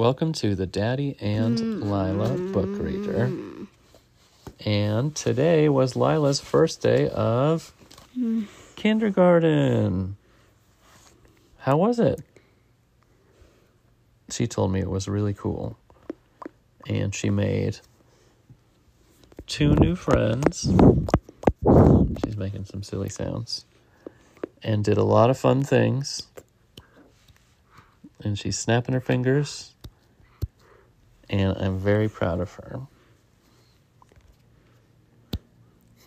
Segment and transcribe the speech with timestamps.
[0.00, 3.30] Welcome to the Daddy and Lila book reader.
[4.64, 7.74] And today was Lila's first day of
[8.76, 10.16] kindergarten.
[11.58, 12.22] How was it?
[14.30, 15.76] She told me it was really cool.
[16.88, 17.80] And she made
[19.46, 20.62] two new friends.
[22.24, 23.66] She's making some silly sounds.
[24.62, 26.26] And did a lot of fun things.
[28.24, 29.69] And she's snapping her fingers.
[31.30, 32.80] And I'm very proud of her.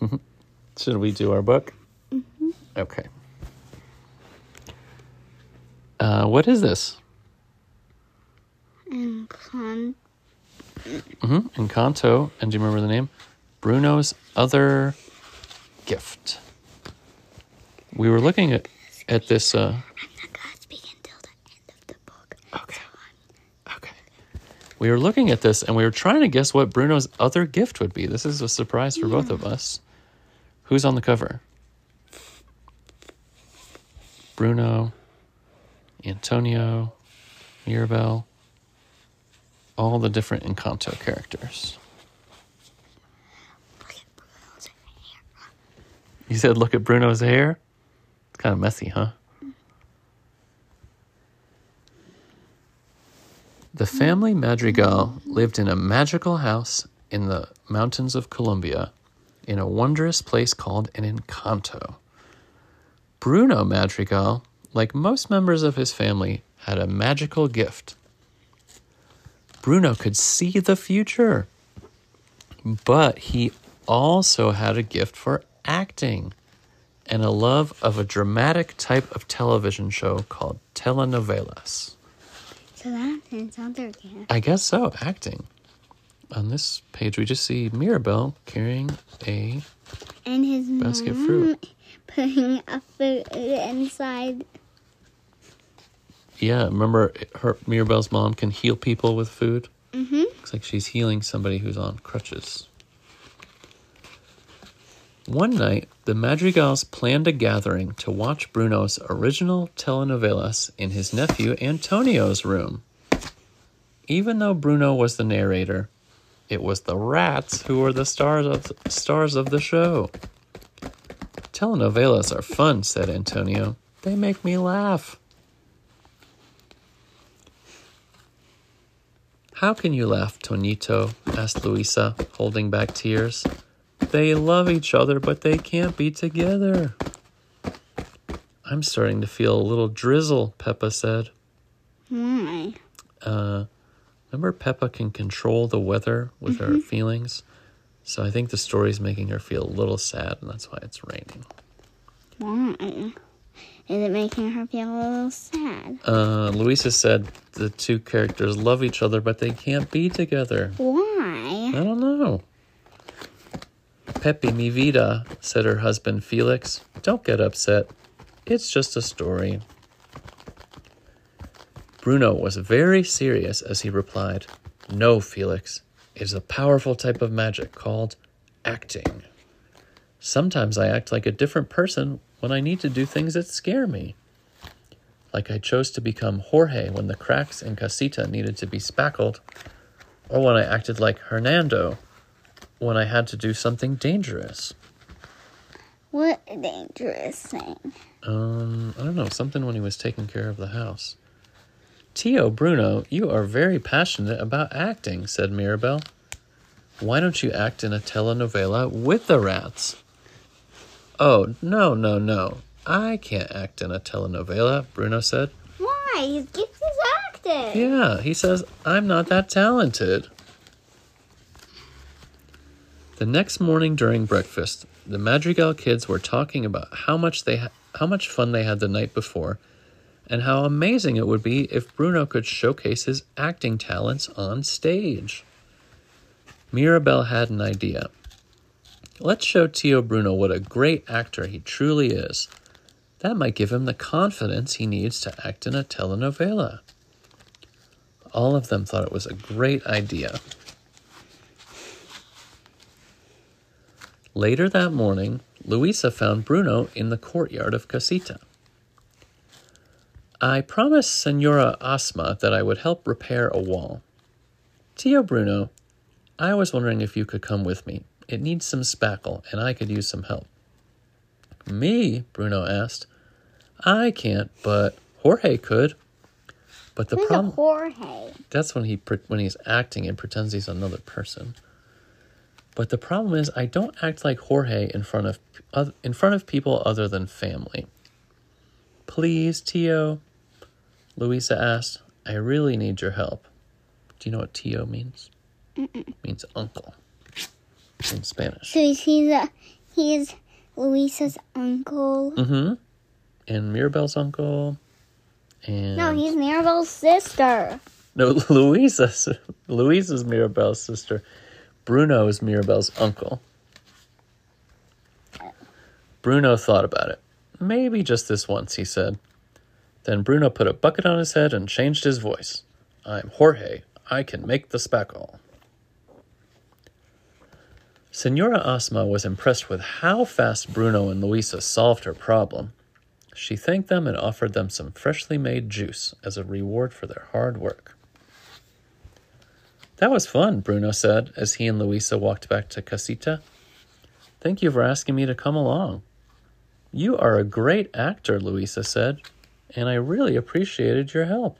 [0.78, 1.72] Should we do our book?
[2.76, 3.04] Okay.
[5.98, 6.98] Uh, what is this?
[8.90, 9.94] And con-
[11.22, 12.30] hmm Encanto.
[12.40, 13.08] And do you remember the name?
[13.62, 14.94] Bruno's Other
[15.86, 16.38] Gift.
[17.96, 18.68] We were looking at,
[19.08, 19.54] at this.
[19.54, 22.36] Uh, I'm not gonna speak until the end of the book.
[22.54, 22.82] Okay.
[23.76, 23.96] Okay.
[24.84, 27.80] We were looking at this and we were trying to guess what Bruno's other gift
[27.80, 28.04] would be.
[28.06, 29.80] This is a surprise for both of us.
[30.64, 31.40] Who's on the cover?
[34.36, 34.92] Bruno,
[36.04, 36.92] Antonio,
[37.66, 38.26] Mirabel,
[39.78, 41.78] all the different Encanto characters.
[43.80, 45.46] Look at Bruno's hair.
[46.28, 47.58] You said look at Bruno's hair?
[48.32, 49.12] It's kind of messy, huh?
[53.76, 58.92] The family Madrigal lived in a magical house in the mountains of Colombia
[59.48, 61.96] in a wondrous place called an Encanto.
[63.18, 67.96] Bruno Madrigal, like most members of his family, had a magical gift.
[69.60, 71.48] Bruno could see the future,
[72.84, 73.50] but he
[73.88, 76.32] also had a gift for acting
[77.06, 81.96] and a love of a dramatic type of television show called telenovelas.
[82.84, 84.26] So that's his other gift.
[84.28, 85.46] I guess so, acting.
[86.32, 88.90] On this page, we just see Mirabel carrying
[89.26, 89.62] a.
[90.26, 91.70] And his Basket of mom fruit.
[92.08, 94.44] putting a food inside.
[96.38, 99.68] Yeah, remember her Mirabel's mom can heal people with food?
[99.94, 100.16] Mm-hmm.
[100.16, 102.68] Looks like she's healing somebody who's on crutches.
[105.26, 111.56] One night, the Madrigals planned a gathering to watch Bruno's original telenovelas in his nephew
[111.62, 112.82] Antonio's room.
[114.06, 115.88] Even though Bruno was the narrator,
[116.50, 120.10] it was the rats who were the stars of stars of the show.
[121.54, 123.76] Telenovelas are fun, said Antonio.
[124.02, 125.18] They make me laugh.
[129.54, 131.14] How can you laugh, Tonito?
[131.28, 133.46] asked Luisa, holding back tears.
[134.14, 136.94] They love each other, but they can't be together.
[138.64, 141.30] I'm starting to feel a little drizzle, Pepa said.
[142.08, 142.74] Why?
[143.22, 143.64] Uh,
[144.30, 147.42] remember, Pepa can control the weather with her feelings?
[148.04, 151.00] So I think the story's making her feel a little sad, and that's why it's
[151.04, 151.44] raining.
[152.38, 153.14] Why?
[153.88, 155.98] Is it making her feel a little sad?
[156.06, 160.72] Uh, Luisa said the two characters love each other, but they can't be together.
[160.76, 161.72] Why?
[161.74, 162.42] I don't know.
[164.14, 166.80] Pepa mi vida, said her husband Felix.
[167.02, 167.88] Don't get upset.
[168.46, 169.60] It's just a story.
[172.00, 174.46] Bruno was very serious as he replied,
[174.90, 175.82] No, Felix.
[176.14, 178.16] It is a powerful type of magic called
[178.64, 179.22] acting.
[180.20, 183.86] Sometimes I act like a different person when I need to do things that scare
[183.86, 184.14] me.
[185.32, 189.40] Like I chose to become Jorge when the cracks in Casita needed to be spackled,
[190.28, 191.98] or when I acted like Hernando
[192.84, 194.74] when I had to do something dangerous.
[196.10, 197.92] What a dangerous thing.
[198.22, 201.16] Um, I don't know, something when he was taking care of the house.
[202.14, 206.00] Tio Bruno, you are very passionate about acting, said Mirabel.
[207.00, 209.96] Why don't you act in a telenovela with the rats?
[211.18, 212.58] Oh, no, no, no.
[212.86, 215.50] I can't act in a telenovela, Bruno said.
[215.78, 216.44] Why?
[216.52, 217.80] Gift is acting.
[217.80, 220.28] Yeah, he says, I'm not that talented.
[223.16, 227.70] The next morning during breakfast, the Madrigal kids were talking about how much they ha-
[227.94, 229.60] how much fun they had the night before
[230.28, 235.44] and how amazing it would be if Bruno could showcase his acting talents on stage.
[236.72, 238.08] Mirabel had an idea.
[239.20, 242.48] Let's show Tio Bruno what a great actor he truly is.
[243.20, 246.80] That might give him the confidence he needs to act in a telenovela.
[248.32, 250.40] All of them thought it was a great idea.
[254.36, 258.40] Later that morning, Luisa found Bruno in the courtyard of Casita.
[260.40, 264.02] I promised Senora Asma that I would help repair a wall.
[264.96, 265.70] Tio Bruno,
[266.36, 268.02] I was wondering if you could come with me.
[268.26, 270.46] It needs some spackle, and I could use some help.
[271.70, 272.24] Me?
[272.32, 273.06] Bruno asked.
[273.84, 275.94] I can't, but Jorge could.
[276.96, 278.32] But the problem Jorge?
[278.50, 281.54] that's when he pre- when he's acting and pretends he's another person.
[282.74, 285.38] But the problem is, I don't act like Jorge in front of
[286.02, 287.86] in front of people other than family.
[289.06, 290.20] Please, Tio,
[291.16, 292.00] Luisa asked.
[292.26, 293.46] I really need your help.
[294.18, 295.30] Do you know what Tio means?
[296.24, 296.94] means uncle
[298.12, 298.70] in Spanish.
[298.70, 299.50] So he's a
[299.94, 300.34] he's
[300.76, 302.32] Luisa's uncle.
[302.36, 302.74] Mm-hmm.
[303.46, 304.78] And Mirabel's uncle.
[305.66, 307.78] And No, he's Mirabel's sister.
[308.14, 309.28] No, Louisa's
[309.68, 311.22] Luisa's Mirabel's sister.
[311.84, 313.42] Bruno is Mirabel's uncle.
[316.22, 317.20] Bruno thought about it.
[317.60, 319.18] Maybe just this once, he said.
[320.04, 322.62] Then Bruno put a bucket on his head and changed his voice.
[323.04, 323.82] I'm Jorge.
[324.10, 325.38] I can make the spackle.
[328.10, 332.72] Senora Asma was impressed with how fast Bruno and Luisa solved her problem.
[333.34, 337.26] She thanked them and offered them some freshly made juice as a reward for their
[337.32, 337.93] hard work.
[339.96, 343.40] That was fun, Bruno said as he and Luisa walked back to Casita.
[344.40, 346.02] Thank you for asking me to come along.
[346.92, 349.20] You are a great actor, Luisa said,
[349.74, 351.58] and I really appreciated your help.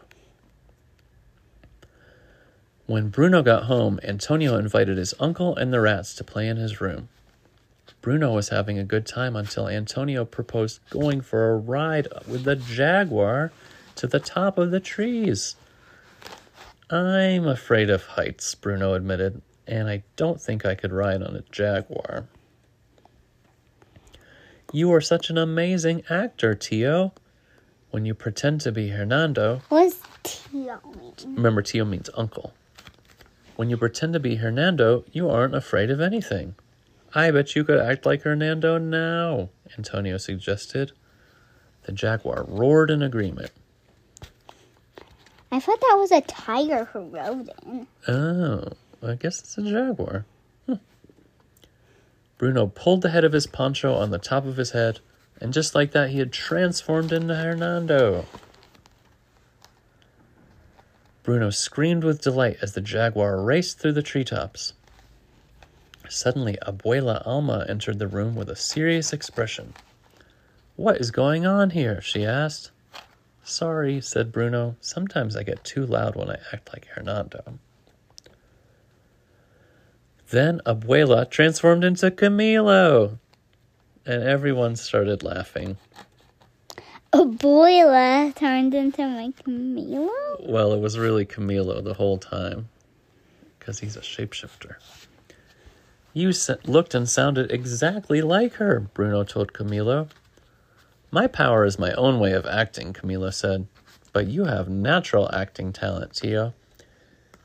[2.87, 6.81] When Bruno got home, Antonio invited his uncle and the rats to play in his
[6.81, 7.09] room.
[8.03, 12.57] Bruno was having a good time until Antonio proposed going for a ride with the
[12.57, 13.53] jaguar
[13.95, 15.57] to the top of the trees.
[16.91, 21.43] I'm afraid of heights, Bruno admitted, and I don't think I could ride on a
[21.51, 22.27] jaguar.
[24.73, 27.13] You are such an amazing actor, Tio.
[27.91, 31.15] When you pretend to be Hernando, What's Tio mean?
[31.37, 32.53] remember Tio means uncle.
[33.57, 36.57] When you pretend to be Hernando, you aren't afraid of anything.
[37.15, 39.49] I bet you could act like Hernando now,
[39.79, 40.91] Antonio suggested.
[41.85, 43.53] The jaguar roared in agreement.
[45.55, 47.87] I thought that was a tiger who rode in.
[48.09, 50.27] Oh, I guess it's a jaguar.
[52.39, 54.99] Bruno pulled the head of his poncho on the top of his head,
[55.41, 58.27] and just like that, he had transformed into Hernando.
[61.23, 64.73] Bruno screamed with delight as the jaguar raced through the treetops.
[66.09, 69.73] Suddenly, Abuela Alma entered the room with a serious expression.
[70.75, 72.01] What is going on here?
[72.01, 72.73] she asked.
[73.45, 74.77] Sorry, said Bruno.
[74.81, 77.59] Sometimes I get too loud when I act like Hernando.
[80.31, 83.19] Then Abuela transformed into Camilo,
[84.07, 85.77] and everyone started laughing.
[87.13, 90.09] Abuela turned into my Camilo.
[90.49, 92.71] Well, it was really Camilo the whole time,
[93.59, 94.77] because he's a shapeshifter.
[96.15, 96.33] You
[96.65, 100.09] looked and sounded exactly like her, Bruno told Camilo.
[101.15, 103.69] My power is my own way of acting, Camilo said,
[104.13, 106.55] but you have natural acting talent, Tio.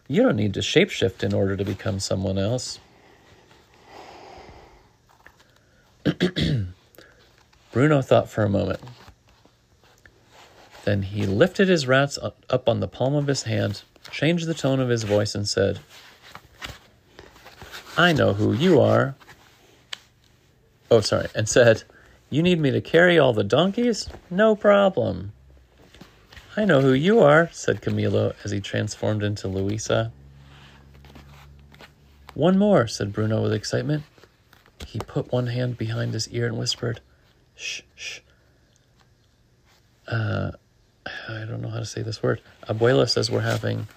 [0.07, 2.79] You don't need to shapeshift in order to become someone else.
[7.71, 8.79] Bruno thought for a moment.
[10.83, 14.79] Then he lifted his rats up on the palm of his hand, changed the tone
[14.79, 15.77] of his voice, and said,
[17.95, 19.13] I know who you are.
[20.89, 21.83] Oh, sorry, and said,
[22.29, 24.07] You need me to carry all the donkeys?
[24.29, 25.33] No problem.
[26.55, 30.11] I know who you are, said Camilo as he transformed into Luisa.
[32.35, 34.03] One more, said Bruno with excitement.
[34.85, 37.01] He put one hand behind his ear and whispered,
[37.55, 38.19] Shh, shh.
[40.07, 40.51] Uh,
[41.27, 42.41] I don't know how to say this word.
[42.67, 43.87] Abuela says we're having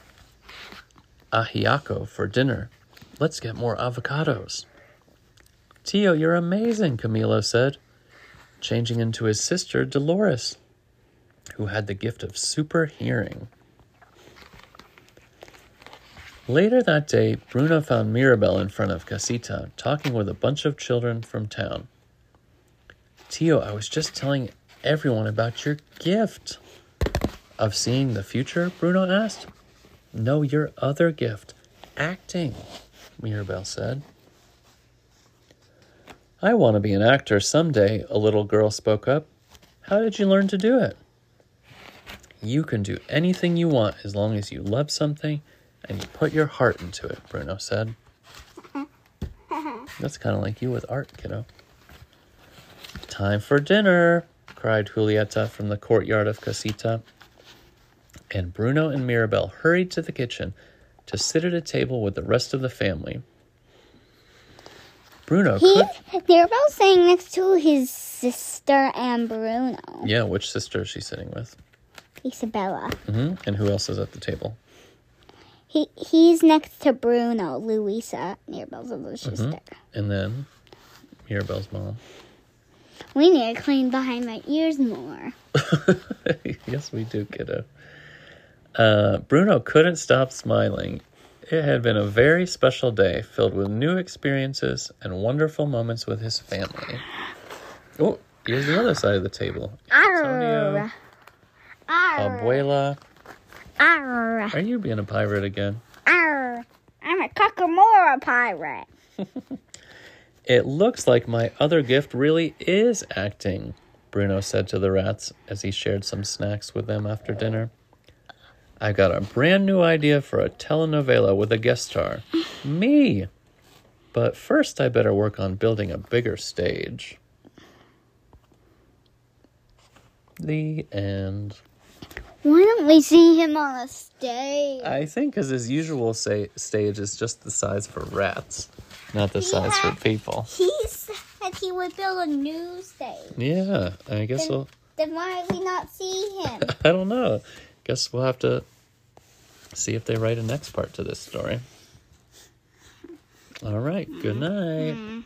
[1.33, 2.71] ajiaco for dinner.
[3.19, 4.67] Let's get more avocados.
[5.85, 7.77] Tio, you're amazing, Camilo said,
[8.62, 10.57] changing into his sister, Dolores,
[11.57, 13.49] who had the gift of super hearing.
[16.49, 20.76] Later that day, Bruno found Mirabel in front of Casita, talking with a bunch of
[20.78, 21.88] children from town.
[23.28, 24.50] Tio, I was just telling
[24.83, 26.59] everyone about your gift.
[27.59, 28.73] Of seeing the future?
[28.81, 29.47] Bruno asked.
[30.12, 31.54] No, your other gift.
[31.97, 32.54] Acting,
[33.21, 34.02] Mirabel said.
[36.44, 39.26] I want to be an actor someday, a little girl spoke up.
[39.82, 40.96] How did you learn to do it?
[42.42, 45.40] You can do anything you want as long as you love something
[45.84, 47.94] and you put your heart into it, Bruno said.
[50.00, 51.46] That's kind of like you with art, kiddo.
[53.08, 57.02] Time for dinner, cried Julieta from the courtyard of Casita.
[58.32, 60.54] and Bruno and Mirabel hurried to the kitchen
[61.06, 63.22] to sit at a table with the rest of the family.
[65.26, 66.26] Bruno He, could.
[66.26, 69.79] both sitting next to his sister and Bruno.
[70.05, 71.57] Yeah, which sister is she sitting with?
[72.25, 72.93] Isabela.
[73.07, 74.57] hmm And who else is at the table?
[75.67, 79.59] He he's next to Bruno, Luisa, Mirabel's other sister.
[79.95, 80.47] And then
[81.29, 81.97] Mirabel's mom.
[83.14, 85.33] We need to clean behind my ears more.
[86.67, 87.64] yes, we do, kiddo.
[88.76, 91.00] Uh, Bruno couldn't stop smiling.
[91.52, 96.23] It had been a very special day filled with new experiences and wonderful moments with
[96.23, 96.99] his family.
[97.99, 99.78] Oh, here's the other side of the table.
[99.90, 100.90] Antonio,
[101.90, 102.97] Arr, Abuela.
[103.78, 105.82] arr, Are you being a pirate again?
[106.06, 106.64] arr.
[107.02, 108.87] I'm a Kakamora pirate.
[110.47, 113.75] It looks like my other gift really is acting,
[114.11, 117.71] Bruno said to the rats as he shared some snacks with them after dinner.
[118.83, 122.23] I got a brand new idea for a telenovela with a guest star.
[122.65, 123.29] Me!
[124.12, 127.17] But first, I better work on building a bigger stage.
[130.41, 131.59] The end.
[132.43, 134.83] Why don't we see him on a stage?
[134.83, 138.69] I think because his usual say, stage is just the size for rats,
[139.15, 139.95] not the size Yeah.
[139.95, 140.43] for people.
[140.49, 143.31] He said he would build a new stage.
[143.37, 144.67] Yeah, I guess we'll.
[144.97, 146.62] Then why we not see him?
[146.85, 147.41] I don't know.
[147.85, 148.65] Guess we'll have to
[149.75, 151.61] see if they write a next part to this story.
[153.65, 154.09] All right.
[154.21, 154.41] Good mm-hmm.
[154.41, 154.95] night.
[154.95, 155.21] Mm-hmm.